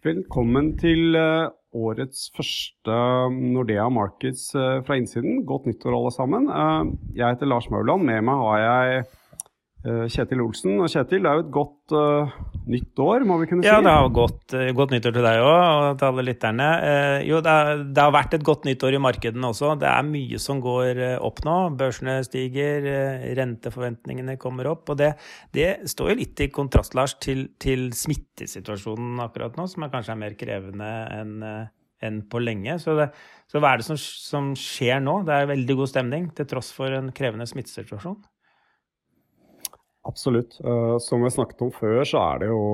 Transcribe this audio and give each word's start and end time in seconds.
Velkommen 0.00 0.70
til 0.80 1.12
eh, 1.12 1.50
årets 1.76 2.30
første 2.32 2.94
Nordea 3.52 3.84
Markets 3.92 4.46
eh, 4.56 4.78
fra 4.86 4.96
innsiden. 4.96 5.42
Godt 5.44 5.66
nyttår, 5.68 5.92
alle 5.92 6.12
sammen. 6.14 6.46
Eh, 6.48 6.92
jeg 7.18 7.34
heter 7.34 7.50
Lars 7.50 7.68
Mauland. 7.68 8.06
Med 8.08 8.24
meg 8.24 8.40
har 8.40 8.62
jeg 8.62 9.02
Kjetil 9.80 10.42
Olsen. 10.44 10.74
Og 10.82 10.90
Kjetil, 10.92 11.22
det 11.24 11.30
er 11.30 11.38
jo 11.38 11.44
et 11.46 11.52
godt 11.54 11.94
uh, 11.96 12.34
nytt 12.68 13.00
år, 13.00 13.24
må 13.28 13.38
vi 13.40 13.46
kunne 13.48 13.64
si? 13.64 13.68
Ja, 13.70 13.78
det 13.80 13.94
har 13.94 14.10
gått 14.12 14.52
godt 14.76 14.92
nyttår 14.92 15.14
til 15.16 15.24
deg 15.24 15.40
òg, 15.40 15.54
og 15.56 16.00
til 16.00 16.08
alle 16.10 16.24
lytterne. 16.26 16.66
Uh, 16.84 17.16
jo, 17.24 17.40
det, 17.46 17.54
er, 17.54 17.82
det, 17.86 18.04
har 18.04 18.12
vært 18.12 18.36
et 18.36 18.44
godt 18.44 18.68
nyttår 18.68 18.98
i 18.98 19.02
markedene 19.06 19.50
også. 19.54 19.72
Det 19.80 19.88
er 19.88 20.06
mye 20.10 20.40
som 20.42 20.60
går 20.64 21.00
opp 21.16 21.40
nå. 21.48 21.56
Børsene 21.80 22.18
stiger, 22.28 22.88
uh, 22.92 23.26
renteforventningene 23.40 24.36
kommer 24.42 24.68
opp. 24.74 24.92
Og 24.92 25.00
det, 25.00 25.14
det, 25.56 25.70
står 25.88 26.12
jo 26.12 26.20
litt 26.20 26.44
i 26.44 26.50
kontrast, 26.52 26.98
Lars, 26.98 27.16
til, 27.22 27.46
til 27.62 27.88
smittesituasjonen 27.96 29.24
akkurat 29.24 29.56
nå, 29.56 29.68
som 29.70 29.88
er 29.88 29.94
kanskje 29.94 30.16
er 30.16 30.24
mer 30.26 30.36
krevende 30.40 30.94
enn 31.16 31.36
enn 32.00 32.22
på 32.32 32.40
lenge. 32.42 32.78
Så, 32.80 32.96
det, 32.98 33.10
så 33.50 33.60
hva 33.60 33.74
er 33.74 33.80
det 33.80 33.88
som, 33.88 33.98
som, 34.00 34.52
skjer 34.58 35.02
nå? 35.04 35.20
Det 35.28 35.36
er 35.36 35.50
veldig 35.50 35.76
god 35.82 35.90
stemning 35.92 36.28
til 36.36 36.48
tross 36.48 36.70
for 36.76 36.92
en 36.96 37.10
krevende 37.16 37.48
smittesituasjon. 37.48 38.16
Absolutt. 40.10 40.58
Uh, 40.64 40.98
som 41.02 41.22
vi 41.22 41.30
snakket 41.30 41.62
om 41.62 41.70
før, 41.74 42.02
så 42.08 42.22
er 42.32 42.42
det 42.42 42.50
jo 42.50 42.64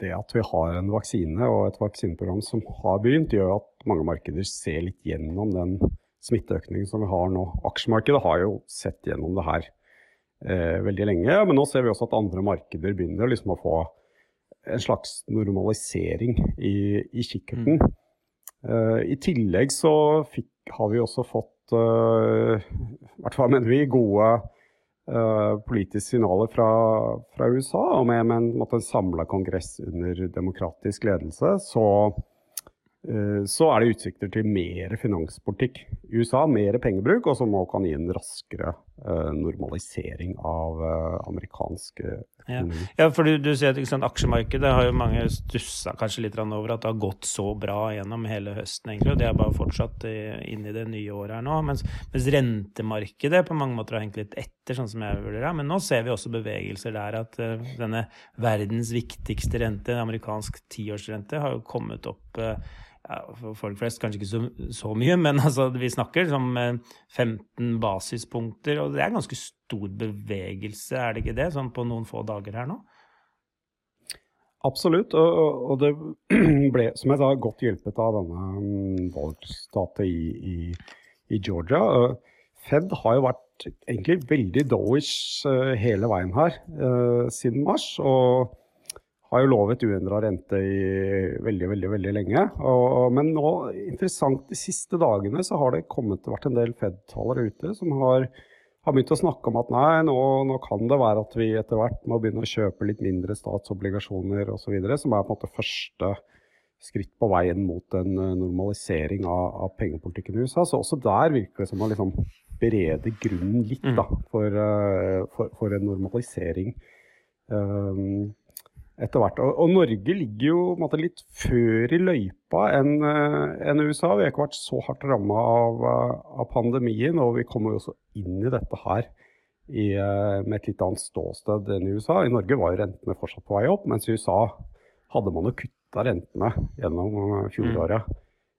det 0.00 0.12
at 0.16 0.32
vi 0.34 0.42
har 0.44 0.78
en 0.78 0.90
vaksine 0.92 1.48
og 1.50 1.68
et 1.68 1.80
vaksineprogram 1.80 2.40
som 2.44 2.62
har 2.82 3.02
begynt, 3.04 3.34
gjør 3.36 3.58
at 3.58 3.88
mange 3.88 4.06
markeder 4.08 4.46
ser 4.48 4.86
litt 4.86 5.00
gjennom 5.04 5.52
den 5.54 5.76
smitteøkningen 6.24 6.88
som 6.88 7.04
vi 7.04 7.10
har 7.10 7.32
nå. 7.32 7.44
Aksjemarkedet 7.68 8.22
har 8.24 8.40
jo 8.44 8.54
sett 8.70 9.00
gjennom 9.04 9.34
det 9.36 9.44
her 9.44 9.66
eh, 10.48 10.78
veldig 10.86 11.08
lenge, 11.10 11.36
men 11.48 11.58
nå 11.58 11.66
ser 11.68 11.84
vi 11.84 11.92
også 11.92 12.08
at 12.08 12.16
andre 12.16 12.44
markeder 12.46 12.96
begynner 12.96 13.30
liksom 13.30 13.54
å 13.54 13.60
få 13.60 13.76
en 14.72 14.80
slags 14.80 15.18
normalisering 15.28 16.38
i, 16.56 16.76
i 17.12 17.26
kikkerten. 17.26 17.76
Mm. 17.76 17.96
Eh, 18.64 19.00
I 19.12 19.18
tillegg 19.20 19.74
så 19.74 19.94
fikk, 20.32 20.48
har 20.72 20.92
vi 20.94 21.02
også 21.02 21.26
fått, 21.28 21.52
i 21.74 21.80
eh, 21.80 22.68
hvert 23.24 23.36
fall 23.36 23.52
mener 23.52 23.68
vi, 23.68 23.84
gode 23.90 24.30
uh, 25.10 25.60
politiske 25.68 26.14
signaler 26.14 26.50
fra, 26.52 26.68
fra, 27.36 27.48
USA. 27.50 27.82
Og 28.00 28.06
med, 28.08 28.22
med 28.30 28.36
en, 28.36 28.64
en 28.64 28.84
samla 28.84 29.26
kongress 29.30 29.78
under 29.84 30.26
demokratisk 30.34 31.04
ledelse, 31.08 31.56
så, 31.64 31.86
så, 33.50 33.66
er 33.68 33.82
det 33.82 33.94
utsikter 33.94 34.30
til 34.32 34.48
mer 34.48 34.96
finanspolitikk 35.00 35.82
i 36.08 36.22
USA. 36.22 36.46
Mer 36.48 36.78
pengebruk, 36.80 37.28
og 37.28 37.36
som 37.36 37.52
også 37.54 37.74
kan 37.74 37.88
gi 37.88 37.92
en 37.98 38.12
raskere 38.16 38.72
normalisering 39.36 40.38
av 40.40 40.80
amerikansk 41.28 42.00
ja. 42.50 42.60
ja, 42.98 43.08
for 43.14 43.24
du, 43.24 43.38
du 43.40 43.50
sier 43.56 43.72
at 43.72 43.88
sant, 43.88 44.04
aksjemarkedet 44.04 44.72
har 44.76 44.88
jo 44.88 44.96
mange 44.96 45.22
stussa 45.32 45.94
kanskje 45.98 46.26
litt 46.26 46.38
over 46.42 46.74
at 46.74 46.82
det 46.84 46.90
har 46.90 47.00
gått 47.00 47.28
så 47.28 47.46
bra 47.56 47.88
gjennom 47.94 48.26
hele 48.28 48.52
høsten, 48.58 48.92
egentlig, 48.92 49.14
og 49.14 49.20
det 49.20 49.28
har 49.30 49.38
bare 49.38 49.56
fortsatt 49.56 50.04
inn 50.04 50.66
i 50.68 50.74
det 50.74 50.84
nye 50.90 51.14
året 51.14 51.38
her 51.38 51.46
nå. 51.46 51.56
Mens, 51.64 51.84
mens, 52.12 52.28
rentemarkedet 52.34 53.44
på 53.48 53.56
mange 53.56 53.78
måter 53.78 53.98
har 53.98 54.04
hengt 54.04 54.20
litt 54.20 54.36
etter, 54.40 54.76
sånn 54.76 54.90
som 54.90 55.04
jeg 55.04 55.20
vurderer 55.22 55.48
det. 55.48 55.54
Men 55.60 55.70
nå 55.72 55.80
ser 55.84 56.04
vi 56.04 56.12
også 56.12 56.32
bevegelser 56.34 56.96
der 56.96 57.18
at 57.22 57.38
uh, 57.40 57.74
denne 57.80 58.06
verdens 58.40 58.92
viktigste 58.94 59.60
rente, 59.62 59.96
amerikansk 60.00 60.60
tiårsrente, 60.72 61.40
har 61.40 61.56
jo 61.56 61.64
kommet 61.68 62.08
opp 62.10 62.42
uh, 62.42 62.56
ja, 63.04 63.20
for 63.36 63.56
folk 63.58 63.76
flest 63.80 64.00
kanskje 64.00 64.20
ikke 64.20 64.30
så, 64.30 64.40
så 64.72 64.94
mye, 64.96 65.16
men 65.20 65.40
altså, 65.46 65.68
vi 65.76 65.92
snakker 65.92 66.28
som 66.30 66.50
15 66.56 67.36
eh, 67.36 67.78
basispunkter, 67.82 68.80
og 68.82 68.94
det 68.94 69.04
er 69.04 69.14
ganske 69.14 69.38
stor 69.38 69.86
bevegelse, 70.00 70.96
er 70.96 71.14
det 71.14 71.24
ikke 71.24 71.38
det, 71.40 71.50
sånn 71.54 71.72
på 71.74 71.86
noen 71.88 72.08
få 72.08 72.24
dager 72.26 72.62
her 72.62 72.70
nå? 72.70 72.80
Absolutt, 74.64 75.12
og, 75.20 75.64
og 75.74 75.80
det 75.82 75.92
ble, 76.74 76.88
som 76.96 77.12
jeg 77.12 77.20
sa, 77.20 77.30
godt 77.36 77.64
hjulpet 77.66 78.00
av 78.00 78.16
denne 78.16 78.44
mm, 78.56 79.08
valgstatet 79.12 80.06
i, 80.08 80.20
i, 80.54 80.58
i, 81.28 81.40
Georgia. 81.44 82.14
Fed 82.64 82.88
har 83.02 83.18
jo 83.18 83.26
vært 83.26 83.66
egentlig 83.84 84.22
veldig 84.30 84.64
dovish 84.72 85.44
eh, 85.50 85.74
hele 85.76 86.08
veien 86.08 86.32
her 86.32 86.56
siden 87.36 87.66
mars. 87.68 87.90
og 88.00 88.54
har 89.34 89.42
jo 89.42 89.50
lovet 89.50 89.82
uendra 89.82 90.20
rente 90.22 90.58
i 90.62 90.80
veldig, 91.42 91.68
veldig 91.72 91.88
veldig 91.96 92.12
lenge. 92.14 92.42
Og, 92.62 93.12
men 93.16 93.32
nå, 93.34 93.50
interessant, 93.82 94.44
de 94.50 94.58
siste 94.58 95.00
dagene 95.00 95.42
så 95.46 95.58
har 95.58 95.74
det 95.74 95.88
kommet, 95.90 96.26
vært 96.30 96.46
en 96.48 96.58
del 96.58 96.74
Fed-talere 96.78 97.48
ute 97.50 97.72
som 97.74 97.90
har, 97.98 98.28
har, 98.30 98.94
begynt 98.94 99.14
å 99.16 99.18
snakke 99.18 99.50
om 99.50 99.58
at 99.58 99.72
nei, 99.74 100.04
nå, 100.06 100.18
nå, 100.50 100.60
kan 100.62 100.86
det 100.90 101.00
være 101.00 101.24
at 101.26 101.34
vi 101.40 101.50
etter 101.58 101.80
hvert 101.80 102.06
må 102.10 102.20
begynne 102.22 102.44
å 102.46 102.52
kjøpe 102.52 102.86
litt 102.86 103.02
mindre 103.02 103.36
statsobligasjoner 103.38 104.54
osv., 104.54 104.78
som 105.02 105.18
er 105.18 105.26
på 105.26 105.34
en 105.34 105.34
måte 105.34 105.52
første 105.56 106.14
skritt 106.84 107.14
på 107.18 107.30
veien 107.32 107.62
mot 107.64 107.96
en 107.96 108.10
eh, 108.12 108.32
normalisering 108.38 109.26
av, 109.26 109.44
av 109.66 109.74
pengepolitikken 109.80 110.36
i 110.36 110.44
USA. 110.44 110.66
Så 110.68 110.82
også 110.82 111.00
der 111.02 111.32
virker 111.34 111.64
det 111.64 111.70
som 111.72 111.82
å 111.82 111.88
liksom 111.90 112.12
berede 112.60 113.12
grunnen 113.22 113.64
litt 113.66 113.82
da, 113.82 114.04
mm. 114.06 114.24
for, 114.30 114.56
uh, 114.56 115.24
for, 115.34 115.50
for 115.58 115.74
en 115.74 115.88
normalisering. 115.88 116.74
Um, 117.50 118.34
etter 119.02 119.22
hvert. 119.22 119.40
Og, 119.42 119.56
og, 119.64 119.72
Norge 119.74 120.16
ligger 120.16 120.46
jo 120.46 120.62
måte, 120.78 121.00
litt 121.00 121.24
før 121.34 121.92
i 121.94 122.00
løypa 122.00 122.68
enn 122.76 122.94
uh, 123.02 123.54
en 123.66 123.82
USA. 123.82 124.12
Vi 124.14 124.26
har 124.26 124.32
ikke 124.32 124.44
vært 124.46 124.58
så 124.58 124.80
hardt 124.86 125.06
ramma 125.08 125.40
av, 125.50 125.82
uh, 125.82 126.14
av, 126.42 126.48
pandemien, 126.52 127.18
og 127.22 127.38
vi 127.38 127.46
kommer 127.48 127.74
jo 127.74 127.82
også 127.82 127.96
inn 128.20 128.38
i 128.44 128.52
dette 128.52 128.80
her 128.84 129.08
i, 129.66 129.88
uh, 129.98 130.44
med 130.46 130.60
et 130.60 130.70
litt 130.70 130.84
annet 130.86 131.02
ståsted 131.02 131.72
enn 131.74 131.88
i 131.90 131.96
USA. 131.96 132.22
I 132.22 132.34
Norge 132.34 132.60
var 132.60 132.74
jo 132.74 132.82
rentene 132.84 133.18
fortsatt 133.18 133.46
på 133.48 133.58
vei 133.58 133.66
opp, 133.72 133.88
mens 133.90 134.06
i 134.06 134.14
USA 134.14 134.38
hadde 135.14 135.34
man 135.34 135.50
jo 135.50 135.56
kutta 135.64 136.06
rentene 136.06 136.54
gjennom 136.78 137.50
fjoråret 137.54 138.08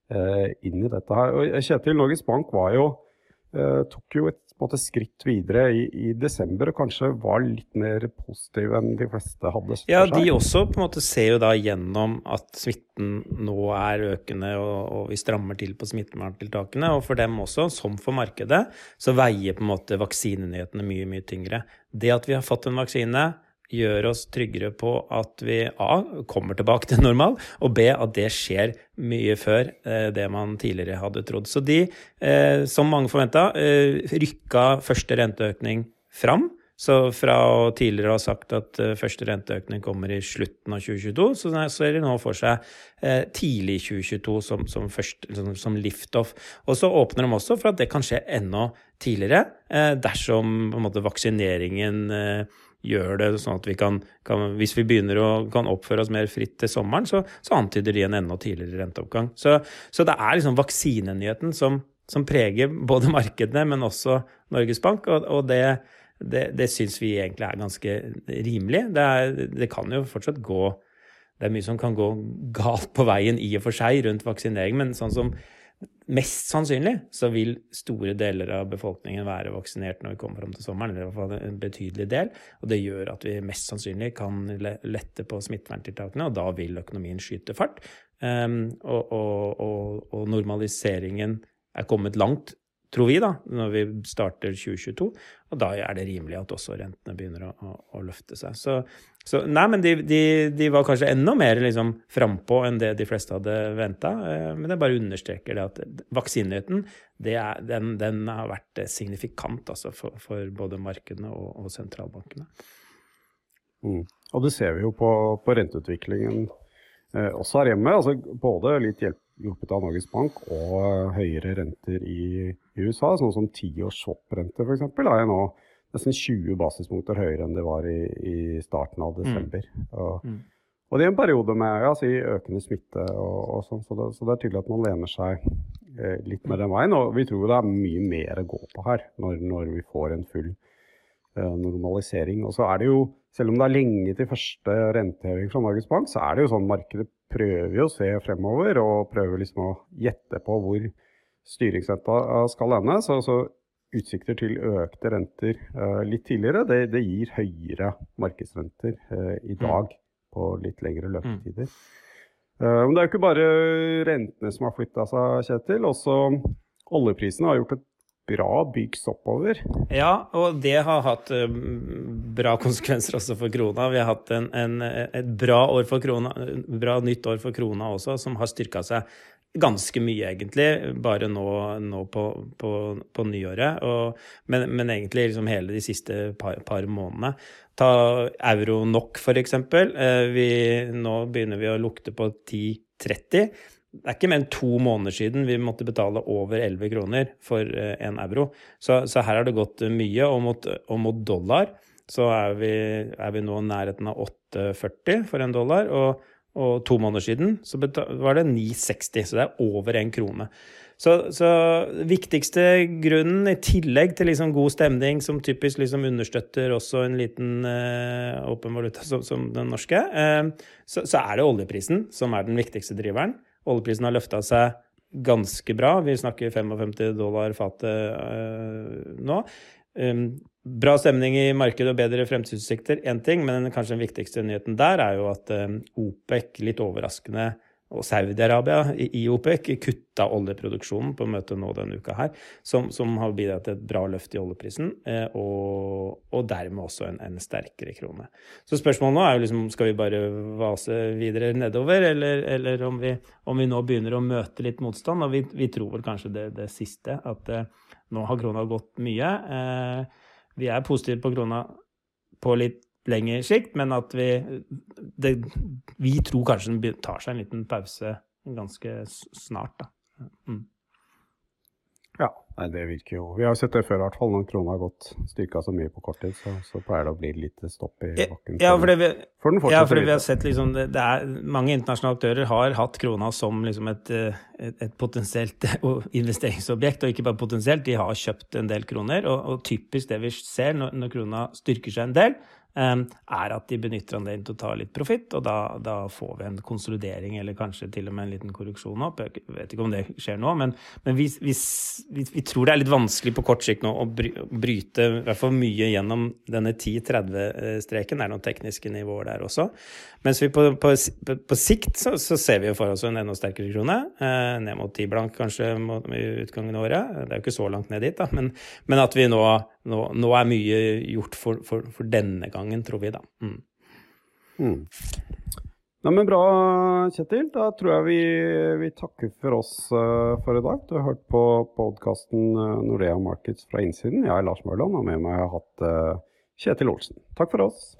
mm. 0.08 0.54
inn 0.64 0.86
i 0.86 0.92
dette 0.92 1.18
her. 1.18 1.34
Og 1.36 1.58
Kjetil, 1.60 1.98
Norges 2.00 2.24
Bank 2.24 2.54
var 2.56 2.72
jo 2.72 2.86
tok 3.92 4.20
jo 4.20 4.30
et 4.32 4.42
måte, 4.62 4.78
skritt 4.80 5.26
videre 5.28 5.66
i, 5.76 5.84
i, 5.92 6.14
desember 6.18 6.72
og 6.72 6.78
kanskje 6.80 7.10
var 7.22 7.44
litt 7.44 7.78
mer 7.78 8.06
positiv 8.08 8.76
enn 8.78 8.96
de 9.00 9.08
fleste 9.12 9.52
hadde 9.52 9.80
Ja, 9.92 10.06
de 10.10 10.24
også 10.32 10.66
på 10.70 10.80
en 10.80 10.86
måte 10.86 11.04
ser 11.04 11.34
jo 11.34 11.42
da 11.44 11.52
gjennom 11.58 12.18
at 12.24 12.48
smitten 12.60 13.18
nå 13.46 13.58
er 13.76 14.06
økende 14.14 14.54
og, 14.62 14.78
og 14.96 15.10
vi 15.12 15.20
strammer 15.20 15.60
til 15.60 15.76
på 15.78 15.90
smitteverntiltakene. 15.90 16.94
Og 16.96 17.04
for 17.08 17.20
dem 17.20 17.36
også, 17.44 17.68
som 17.74 17.98
for 18.02 18.16
markedet, 18.16 18.66
så 19.02 19.16
veier 19.18 19.58
på 19.58 19.66
en 19.66 19.74
måte 19.74 20.00
vaksinenyhetene 20.02 20.88
mye, 20.88 21.10
mye 21.10 21.26
tyngre. 21.28 21.66
Det 21.92 22.14
at 22.16 22.30
vi 22.30 22.38
har 22.38 22.46
fått 22.46 22.70
en 22.70 22.80
vaksine, 22.80 23.28
gjør 23.74 24.10
oss 24.12 24.26
tryggere 24.34 24.72
på 24.76 24.98
at 25.14 25.44
vi 25.46 25.64
A. 25.66 26.04
kommer 26.30 26.58
tilbake 26.58 26.90
til 26.90 27.04
normal, 27.04 27.38
og 27.62 27.74
B. 27.78 27.90
at 27.94 28.14
det 28.16 28.30
skjer 28.34 28.76
mye 29.02 29.38
før 29.40 29.72
eh, 29.86 30.10
det 30.16 30.28
man 30.32 30.58
tidligere 30.62 31.02
hadde 31.02 31.26
trodd. 31.28 31.50
Så 31.50 31.64
de, 31.66 31.86
eh, 32.22 32.66
som 32.70 32.92
mange 32.92 33.12
forventa, 33.12 33.50
eh, 33.58 34.04
rykka 34.12 34.82
første 34.86 35.18
renteøkning 35.20 35.88
fram. 36.14 36.52
Så 36.76 37.14
fra 37.16 37.38
å 37.48 37.70
tidligere 37.72 38.18
ha 38.18 38.20
sagt 38.20 38.52
at 38.52 38.76
første 39.00 39.24
renteøkning 39.30 39.80
kommer 39.80 40.12
i 40.12 40.18
slutten 40.20 40.74
av 40.76 40.82
2022, 40.84 41.30
så 41.40 41.70
ser 41.72 41.96
de 41.96 42.02
nå 42.04 42.18
for 42.20 42.36
seg 42.36 42.66
tidlig 43.32 43.78
i 43.78 43.84
2022 43.86 44.36
som, 44.44 44.66
som, 44.68 44.90
først, 44.92 45.24
som, 45.38 45.54
som 45.56 45.78
liftoff. 45.80 46.34
Og 46.68 46.76
så 46.76 46.90
åpner 46.92 47.24
de 47.24 47.32
også 47.38 47.56
for 47.56 47.72
at 47.72 47.80
det 47.80 47.88
kan 47.94 48.04
skje 48.04 48.20
enda 48.28 48.74
tidligere, 49.00 49.46
dersom 50.04 50.76
måte, 50.76 51.00
vaksineringen 51.06 52.12
gjør 52.86 53.20
det 53.22 53.30
sånn 53.42 53.60
at 53.60 53.68
vi 53.70 53.76
kan, 53.80 54.00
kan 54.28 54.56
Hvis 54.60 54.76
vi 54.78 54.86
begynner 54.88 55.20
å 55.22 55.30
kan 55.54 55.70
oppføre 55.70 56.06
oss 56.06 56.14
mer 56.14 56.30
fritt 56.32 56.58
til 56.62 56.72
sommeren, 56.72 57.08
så, 57.10 57.24
så 57.46 57.58
antyder 57.58 57.96
de 57.96 58.06
en 58.08 58.18
enda 58.22 58.38
tidligere 58.42 58.84
renteoppgang. 58.84 59.32
Så, 59.40 59.60
så 59.94 60.08
det 60.08 60.16
er 60.16 60.38
liksom 60.38 60.58
vaksinenyheten 60.60 61.54
som, 61.58 61.82
som, 62.12 62.26
preger 62.28 62.72
både 62.72 63.12
markedene, 63.14 63.66
men 63.74 63.86
også 63.86 64.22
Norges 64.56 64.82
Bank, 64.84 65.10
og, 65.12 65.28
og 65.30 65.50
det, 65.52 65.62
det, 66.22 66.50
det 66.58 66.70
syns 66.72 66.98
vi 67.02 67.16
egentlig 67.20 67.50
er 67.50 67.62
ganske 67.62 68.00
rimelig. 68.50 68.88
Det, 68.96 69.06
er, 69.20 69.38
det 69.56 69.72
kan 69.74 69.94
jo 69.94 70.06
fortsatt 70.10 70.42
gå 70.46 70.74
det 71.36 71.50
er 71.50 71.52
mye 71.52 71.66
som 71.66 71.76
kan 71.76 71.96
gå 71.96 72.06
galt 72.56 72.94
på 72.96 73.04
veien 73.08 73.36
i 73.44 73.50
og 73.58 73.66
for 73.66 73.76
seg 73.76 74.06
rundt 74.06 74.24
vaksinering, 74.24 74.78
men 74.80 74.94
sånn 74.96 75.12
som 75.12 75.34
Mest 76.06 76.52
sannsynlig 76.52 76.94
så 77.16 77.32
vil 77.34 77.56
store 77.74 78.14
deler 78.18 78.52
av 78.60 78.68
befolkningen 78.70 79.26
være 79.26 79.54
vaksinert 79.56 80.04
når 80.04 80.14
vi 80.14 80.20
kommer 80.22 80.44
fram 80.44 80.52
til 80.54 80.66
sommeren, 80.68 80.94
eller 80.94 81.08
i 81.08 81.08
hvert 81.10 81.18
fall 81.18 81.48
en 81.50 81.58
betydelig 81.64 82.06
del. 82.12 82.30
Og 82.62 82.70
det 82.70 82.78
gjør 82.78 83.10
at 83.16 83.26
vi 83.26 83.34
mest 83.42 83.72
sannsynlig 83.72 84.12
kan 84.20 84.44
lette 84.86 85.26
på 85.26 85.40
smitteverntiltakene, 85.42 86.28
og 86.30 86.36
da 86.38 86.46
vil 86.60 86.78
økonomien 86.84 87.22
skyte 87.22 87.58
fart. 87.58 87.82
Um, 88.22 88.70
og, 88.86 89.12
og, 89.12 89.64
og, 89.66 90.06
og, 90.14 90.30
normaliseringen 90.32 91.40
er 91.76 91.90
kommet 91.90 92.16
langt 92.16 92.54
tror 92.96 93.10
vi, 93.10 93.18
da, 93.22 93.34
når 93.52 93.74
vi 93.74 93.82
starter 94.08 94.56
2022. 94.56 95.10
Og 95.52 95.60
da 95.62 95.74
er 95.78 95.98
det 95.98 96.06
rimelig 96.08 96.38
at 96.40 96.54
også 96.56 96.78
rentene 96.80 97.16
begynner 97.18 97.50
å, 97.50 97.52
å, 97.60 97.76
å 97.98 98.04
løfte 98.06 98.38
seg. 98.40 98.56
Så, 98.60 98.78
så, 99.26 99.44
nei, 99.46 99.66
men 99.74 99.84
de, 99.84 99.94
de, 100.08 100.22
de, 100.56 100.72
var 100.74 100.88
kanskje 100.88 101.12
enda 101.12 101.36
mer 101.38 101.60
liksom 101.64 101.94
frampå 102.12 102.62
enn 102.68 102.80
det 102.82 102.94
de 103.00 103.08
fleste 103.10 103.36
hadde 103.36 103.56
venta. 103.78 104.14
Eh, 104.32 104.50
men 104.58 104.72
jeg 104.72 104.82
bare 104.86 105.00
understreker 105.02 105.60
det 105.60 105.68
at 105.70 106.04
vaksinnyheten 106.16 106.86
den, 107.28 107.96
den, 108.02 108.26
har 108.32 108.52
vært 108.52 108.86
signifikant 108.92 109.76
altså, 109.76 109.94
for, 109.96 110.16
for, 110.24 110.48
både 110.56 110.82
markedene 110.82 111.32
og, 111.36 111.52
og 111.66 111.72
sentralbankene. 111.74 112.48
Mm. 113.86 114.06
Og 114.36 114.44
det 114.44 114.56
ser 114.56 114.78
vi 114.78 114.88
jo 114.88 114.96
på, 114.96 115.10
på 115.46 115.54
renteutviklingen 115.56 116.48
Eh, 117.16 117.32
også 117.32 117.62
her 117.62 117.72
hjemme, 117.72 117.94
altså 117.96 118.16
både 118.42 118.76
litt 118.84 119.04
hjelp, 119.04 119.20
hjulpet 119.42 119.72
av 119.76 119.84
Norges 119.84 120.08
Bank 120.12 120.38
og 120.48 121.14
høyere 121.16 121.56
renter 121.60 122.04
i, 122.08 122.50
i 122.52 122.88
USA, 122.88 123.14
sånn 123.20 123.34
som 123.36 123.48
tiårs 123.54 124.00
swap-rente 124.04 124.64
f.eks., 124.64 124.86
er 124.86 125.30
nå 125.30 125.40
nesten 125.96 126.16
20 126.16 126.60
basispunkter 126.60 127.20
høyere 127.20 127.46
enn 127.46 127.56
det 127.56 127.64
var 127.66 127.88
i, 127.88 128.02
i 128.06 128.36
starten 128.64 129.06
av 129.06 129.16
desember. 129.20 129.64
Mm. 129.76 129.88
Og, 129.92 130.28
mm. 130.28 130.38
og, 130.90 130.98
det 130.98 131.08
er 131.08 131.14
en 131.14 131.20
periode 131.20 131.56
med 131.60 131.88
ja, 131.88 131.94
si, 132.00 132.12
økende 132.36 132.64
smitte 132.64 133.08
og, 133.14 133.40
og 133.58 133.66
sånn, 133.70 133.84
så, 133.88 134.12
så, 134.12 134.28
det 134.28 134.36
er 134.36 134.44
tydelig 134.44 134.62
at 134.64 134.72
man 134.74 134.86
lener 134.88 135.12
seg 135.12 135.46
eh, 135.46 136.18
litt 136.28 136.48
mer 136.50 136.64
den 136.64 136.74
veien. 136.74 136.96
Og 136.98 137.16
vi 137.16 137.28
tror 137.30 137.48
det 137.52 137.60
er 137.60 137.70
mye 137.70 138.06
mer 138.16 138.44
å 138.44 138.48
gå 138.56 138.62
på 138.76 138.88
her 138.88 139.08
når, 139.24 139.44
når 139.44 139.76
vi 139.78 139.86
får 139.92 140.18
en 140.18 140.28
full 140.32 140.54
normalisering. 141.36 142.46
Og 142.48 142.54
så 142.56 142.64
er 142.70 142.80
det 142.82 142.88
jo, 142.88 143.00
selv 143.36 143.52
om 143.52 143.60
det 143.60 143.66
er 143.68 143.74
lenge 143.74 144.14
til 144.16 144.30
første 144.30 144.76
renteheving 144.96 145.50
fra 145.52 145.62
Norges 145.66 145.90
Bank, 145.90 146.08
så 146.12 146.22
er 146.24 146.38
det 146.38 146.46
jo 146.46 146.54
sånn 146.54 146.70
markedet 146.70 147.10
prøver 147.32 147.76
jo 147.76 147.88
å 147.88 147.92
se 147.92 148.08
fremover 148.26 148.80
og 148.82 149.12
prøver 149.14 149.42
liksom 149.42 149.64
å 149.64 149.74
gjette 150.00 150.42
på 150.46 150.58
hvor 150.64 150.88
styringsrenta 151.56 152.46
skal 152.54 152.80
ende. 152.80 153.00
Så, 153.06 153.20
så, 153.26 153.44
utsikter 153.96 154.36
til 154.36 154.58
økte 154.60 155.08
renter 155.14 155.60
uh, 155.78 156.02
litt 156.04 156.26
tidligere, 156.28 156.66
det, 156.68 156.80
det, 156.92 157.00
gir 157.06 157.30
høyere 157.32 157.94
markedsrenter 158.20 158.98
uh, 159.14 159.38
i 159.40 159.54
mm. 159.54 159.62
dag 159.62 159.94
på 160.36 160.48
litt 160.66 160.84
lengre 160.84 161.12
løpetider. 161.14 161.70
Uh, 162.60 162.82
men 162.82 162.92
det 162.92 163.00
er 163.00 163.08
jo 163.08 163.12
ikke 163.14 163.22
bare 163.24 163.46
rentene 164.10 164.52
som 164.52 164.68
har 164.68 164.76
flytta 164.76 165.06
seg, 165.08 165.48
Kjetil. 165.48 165.88
Også 165.88 166.18
oljeprisen 166.98 167.48
har 167.48 167.62
gjort 167.62 167.78
et 167.78 167.86
bra 168.30 168.64
byggs 168.74 169.06
oppover. 169.12 169.62
Ja, 169.94 170.28
og 170.34 170.60
det 170.64 170.80
har 170.88 171.06
hatt 171.06 171.30
bra 172.36 172.56
konsekvenser 172.62 173.20
også 173.20 173.38
for 173.40 173.54
krona. 173.54 173.90
Vi 173.94 174.02
har 174.02 174.10
hatt 174.10 174.34
en, 174.34 174.50
en, 174.58 174.82
et 174.86 175.32
bra, 175.38 175.62
år 175.74 175.86
for 175.90 176.04
krona, 176.04 176.34
bra 176.66 177.00
nytt 177.06 177.28
år 177.30 177.40
for 177.44 177.56
krona 177.56 177.94
også, 177.96 178.18
som 178.22 178.38
har 178.42 178.50
styrka 178.52 178.84
seg 178.86 179.06
ganske 179.56 180.02
mye, 180.04 180.32
egentlig, 180.34 180.96
bare 181.04 181.30
nå, 181.32 181.46
nå 181.84 182.02
på, 182.12 182.24
på, 182.60 182.72
på, 183.16 183.26
nyåret. 183.30 183.84
Og, 183.88 184.20
men, 184.52 184.68
men, 184.76 184.92
egentlig 184.92 185.30
liksom 185.30 185.50
hele 185.50 185.76
de 185.76 185.84
siste 185.84 186.34
par, 186.40 186.60
par 186.68 186.88
månedene. 186.92 187.36
Ta 187.80 187.90
euro 188.52 188.82
nok, 188.88 189.20
eksempel. 189.36 189.96
Eh, 189.96 190.92
nå 190.92 191.16
begynner 191.32 191.62
vi 191.62 191.72
å 191.72 191.80
lukte 191.80 192.16
på 192.16 192.30
10,30. 192.52 193.48
Det 194.02 194.12
er 194.12 194.18
ikke 194.18 194.30
mer 194.32 194.42
enn 194.42 194.52
to 194.54 194.76
måneder 194.82 195.16
siden 195.16 195.48
vi 195.48 195.58
måtte 195.62 195.88
betale 195.88 196.24
over 196.32 196.60
11 196.60 196.92
kroner 196.94 197.34
for 197.44 197.64
eh, 197.64 197.96
en 198.04 198.20
euro. 198.24 198.50
Så, 198.80 199.04
så 199.10 199.24
her 199.26 199.42
har 199.42 199.48
det 199.48 199.58
gått 199.58 199.86
mye. 199.90 200.28
Og 200.28 200.40
mot, 200.46 200.68
og 200.68 201.02
mot 201.02 201.26
dollar 201.28 201.74
så 202.12 202.30
er 202.30 202.56
vi, 202.60 202.72
er 203.10 203.34
vi 203.34 203.42
nå 203.42 203.60
nærheten 203.66 204.12
av 204.12 204.20
8,40 204.28 205.28
for 205.30 205.46
en 205.46 205.56
dollar. 205.56 205.90
og 205.90 206.32
og 206.56 206.86
to 206.88 206.96
måneder 207.04 207.24
siden 207.24 207.56
så 207.68 207.78
var 207.82 208.38
det 208.38 208.48
9,60, 208.48 209.28
så 209.28 209.36
det 209.38 209.44
er 209.44 209.64
over 209.64 209.98
en 210.00 210.12
krone. 210.16 210.48
Så, 210.96 211.18
så 211.36 211.50
viktigste 212.08 212.64
grunnen, 213.04 213.50
i 213.52 213.58
tillegg 213.60 214.14
til 214.16 214.30
liksom 214.32 214.54
god 214.56 214.72
stemning, 214.72 215.20
som 215.24 215.42
typisk 215.44 215.82
liksom 215.82 216.08
understøtter 216.08 216.72
også 216.72 217.04
en 217.04 217.18
liten 217.20 217.68
eh, 217.68 218.40
åpen 218.48 218.78
valuta 218.80 219.04
som, 219.04 219.26
som, 219.28 219.50
den 219.56 219.68
norske, 219.74 220.00
eh, 220.00 220.70
så, 220.88 221.04
så, 221.04 221.20
er 221.20 221.42
det 221.42 221.50
oljeprisen 221.50 222.06
som 222.16 222.38
er 222.38 222.48
den 222.48 222.56
viktigste 222.62 222.96
driveren. 222.96 223.36
Oljeprisen 223.70 224.08
har 224.08 224.16
løfta 224.16 224.42
seg 224.46 224.76
ganske 225.26 225.74
bra. 225.78 226.00
Vi 226.06 226.18
snakker 226.18 226.52
55 226.52 227.16
dollar 227.18 227.56
fatet 227.58 227.88
eh, 227.88 229.16
nå. 229.26 229.42
Um, 229.96 230.26
bra 230.66 230.98
stemning 231.00 231.38
i 231.40 231.54
markedet 231.56 231.94
og 231.94 232.00
bedre 232.00 232.26
fremtidsutsikter, 232.28 233.00
én 233.08 233.22
ting, 233.24 233.46
men 233.48 233.70
kanskje 233.72 233.96
den 233.96 234.04
viktigste 234.04 234.44
nyheten 234.44 234.76
der 234.80 235.00
er 235.00 235.20
jo 235.22 235.30
at 235.32 235.54
um, 235.56 235.78
OPEC, 236.02 236.60
litt 236.68 236.82
overraskende, 236.84 237.54
og 237.96 238.04
Saudi-Arabia 238.04 238.96
i 238.98 239.28
OPEC 239.30 239.70
kutta 239.80 240.26
oljeproduksjonen 240.34 241.14
på 241.16 241.28
møtet 241.30 241.60
nå 241.62 241.70
denne 241.78 242.00
uka 242.02 242.16
her, 242.18 242.32
som, 242.66 242.90
som 242.92 243.14
har 243.22 243.36
bidratt 243.38 243.68
til 243.68 243.78
et 243.78 243.86
bra 243.88 244.02
løft 244.10 244.36
i 244.36 244.42
oljeprisen, 244.42 244.90
eh, 245.08 245.28
og, 245.38 246.18
og, 246.46 246.50
dermed 246.50 246.84
også 246.86 247.08
en, 247.10 247.20
en, 247.26 247.40
sterkere 247.42 247.96
krone. 247.98 248.28
Så 248.68 248.80
spørsmålet 248.80 249.18
nå 249.18 249.24
er 249.26 249.36
jo 249.36 249.44
liksom 249.44 249.64
skal 249.74 249.92
vi 249.92 249.98
bare 249.98 250.22
vase 250.60 251.00
videre 251.20 251.54
nedover, 251.58 252.10
eller, 252.12 252.44
eller 252.56 252.86
om, 252.88 253.00
vi, 253.02 253.16
om, 253.50 253.62
vi, 253.62 253.70
nå 253.72 253.82
begynner 253.88 254.18
å 254.18 254.24
møte 254.24 254.66
litt 254.66 254.84
motstand? 254.86 255.26
Og 255.26 255.34
vi, 255.34 255.44
vi 255.58 255.70
tror 255.74 255.96
vel 255.96 256.06
kanskje 256.06 256.34
det, 256.36 256.46
det 256.58 256.70
siste, 256.74 257.18
at 257.24 257.52
eh, 257.54 257.66
nå 258.16 258.26
har 258.30 258.42
krona 258.42 258.66
gått 258.70 258.94
mye. 259.04 259.32
Eh, 259.58 260.30
vi 260.62 260.70
er 260.72 260.86
positive 260.88 261.22
på 261.24 261.34
krona 261.36 261.66
på 262.42 262.56
litt 262.60 262.84
lengre 263.10 263.42
sikt, 263.46 263.76
men 263.78 263.94
at 263.94 264.14
vi 264.18 264.30
det, 264.98 265.36
Vi 266.02 266.16
tror 266.26 266.46
kanskje 266.48 266.74
den 266.74 267.02
tar 267.04 267.22
seg 267.22 267.36
en 267.36 267.44
liten 267.44 267.68
pause 267.70 268.16
ganske 268.46 269.04
snart, 269.10 269.78
da. 269.82 269.90
Mm. 270.50 270.64
Ja, 272.16 272.30
nei, 272.56 272.68
det 272.72 272.84
virker 272.88 273.18
jo 273.18 273.24
Vi 273.36 273.44
har 273.44 273.56
sett 273.60 273.74
det 273.76 273.82
før, 273.84 273.98
i 273.98 274.04
hvert 274.06 274.18
fall. 274.20 274.32
Når 274.32 274.46
krona 274.48 274.76
har 274.76 274.82
gått 274.86 275.10
styrka 275.28 275.62
så 275.66 275.74
mye 275.76 275.92
på 275.92 276.04
kort 276.06 276.22
tid, 276.24 276.36
så, 276.38 276.54
så, 276.64 276.80
pleier 276.86 277.08
det 277.08 277.12
å 277.12 277.18
bli 277.20 277.32
litt 277.44 277.66
stopp 277.72 278.06
i 278.08 278.14
bakken. 278.16 278.60
Ja, 278.62 278.72
for, 278.80 278.94
vi, 279.02 279.10
for 279.44 279.74
ja, 279.74 279.82
fordi 279.90 280.06
vi 280.08 280.14
har 280.14 280.22
sett 280.24 280.46
liksom 280.48 280.72
det, 280.78 280.88
det, 280.96 281.04
er 281.04 281.28
Mange 281.58 281.76
internasjonale 281.76 282.20
aktører 282.20 282.50
har 282.52 282.78
hatt 282.80 283.00
krona 283.02 283.32
som 283.36 283.66
liksom 283.68 283.92
et, 283.92 284.14
et, 284.16 284.84
et, 284.88 284.96
potensielt 285.02 285.68
investeringsobjekt, 286.22 287.04
og 287.04 287.16
ikke 287.16 287.28
bare 287.28 287.42
potensielt, 287.44 287.86
de 287.88 288.00
har 288.00 288.22
kjøpt 288.26 288.60
en 288.62 288.72
del 288.72 288.88
kroner. 288.88 289.28
Og, 289.28 289.52
og 289.52 289.66
typisk 289.68 290.14
det 290.14 290.22
vi 290.24 290.32
ser 290.38 290.78
når, 290.80 290.96
når 290.96 291.16
krona 291.18 291.48
styrker 291.58 291.98
seg 291.98 292.10
en 292.10 292.20
del, 292.20 292.40
er 292.76 293.54
at 293.56 293.68
de 293.70 293.78
benytter 293.80 294.18
anledningen 294.18 294.46
til 294.50 294.56
å 294.58 294.60
ta 294.60 294.74
litt 294.76 294.92
profitt, 294.96 295.32
og 295.38 295.44
da, 295.46 295.56
da, 295.80 295.96
får 296.12 296.34
vi 296.40 296.48
en 296.50 296.58
konsolidering 296.66 297.38
eller 297.40 297.56
kanskje 297.58 297.88
til 297.94 298.10
og 298.12 298.18
med 298.18 298.28
en 298.28 298.34
liten 298.34 298.54
korreksjon 298.56 299.06
opp. 299.06 299.22
Jeg 299.24 299.46
vet 299.56 299.76
ikke 299.76 299.86
om 299.86 299.94
det 299.94 300.04
skjer 300.20 300.42
nå, 300.42 300.52
men, 300.60 300.74
men 301.06 301.18
vi, 301.18 301.30
vi, 301.40 301.56
vi, 302.20 302.44
tror 302.44 302.68
det 302.68 302.76
er 302.76 302.82
litt 302.84 302.92
vanskelig 302.92 303.36
på 303.38 303.46
kort 303.48 303.64
sikt 303.64 303.86
nå 303.86 303.94
å 303.96 304.08
bryte 304.10 305.08
i 305.08 305.22
hvert 305.26 305.40
fall 305.40 305.56
mye 305.56 305.92
gjennom 305.94 306.28
denne 306.52 306.76
10-30-streken. 306.76 308.20
Det 308.20 308.28
er 308.28 308.34
noen 308.34 308.46
tekniske 308.46 308.92
nivåer 308.92 309.32
der 309.32 309.48
også. 309.48 309.70
Mens 310.26 310.42
vi 310.42 310.50
på, 310.50 310.64
på, 310.82 310.92
på 311.50 311.58
sikt 311.60 312.00
så, 312.02 312.16
så, 312.18 312.38
ser 312.42 312.64
vi 312.64 312.72
jo 312.72 312.78
for 312.78 312.96
oss 312.96 313.04
en 313.06 313.20
enda 313.22 313.36
sterkere 313.38 313.70
krone. 313.70 314.00
Eh, 314.18 314.56
ned 314.64 314.80
mot 314.80 314.90
10 314.90 315.12
blank 315.12 315.36
kanskje 315.38 315.70
i 316.18 316.24
utgangen 316.42 316.78
av 316.80 316.88
året. 316.88 317.14
Det 317.20 317.28
er 317.30 317.38
jo 317.38 317.46
ikke 317.46 317.54
så 317.60 317.70
langt 317.70 317.94
ned 317.94 318.02
dit, 318.02 318.18
da. 318.18 318.26
Men, 318.34 318.50
men 318.90 319.04
at 319.04 319.16
vi 319.18 319.30
nå 319.30 319.44
nå, 319.86 320.02
nå, 320.18 320.34
er 320.34 320.50
mye 320.50 320.82
gjort 321.14 321.38
for, 321.38 321.62
for, 321.68 321.86
for, 321.94 322.10
denne 322.10 322.50
gangen, 322.54 322.82
tror 322.86 323.04
vi, 323.04 323.14
da. 323.14 323.22
Mm. 323.46 323.60
Mm. 324.58 324.80
Nei, 326.06 326.14
men 326.14 326.28
bra, 326.30 326.42
Kjetil. 327.14 327.48
Da 327.54 327.72
tror 327.78 327.96
jeg 327.96 328.06
vi, 328.08 328.20
vi 328.84 328.92
takker 328.98 329.32
for 329.42 329.60
oss 329.60 329.74
uh, 329.94 330.38
for 330.46 330.58
i 330.58 330.64
dag. 330.66 330.84
Du 330.90 330.98
har 330.98 331.08
hørt 331.12 331.24
på 331.34 331.42
podkasten 331.78 332.54
uh, 332.54 332.78
Nordea 332.86 333.18
Markets 333.22 333.66
fra 333.70 333.82
innsiden. 333.86 334.26
Jeg 334.26 334.34
er 334.34 334.46
Lars 334.46 334.62
Mørland, 334.66 334.98
og 335.02 335.06
med 335.08 335.22
meg 335.26 335.38
har 335.38 335.46
jeg 335.46 335.54
hatt 335.58 335.86
uh, 335.90 336.24
Kjetil 336.62 336.94
Olsen. 336.94 337.22
Takk 337.38 337.54
for 337.54 337.70
oss. 337.70 337.92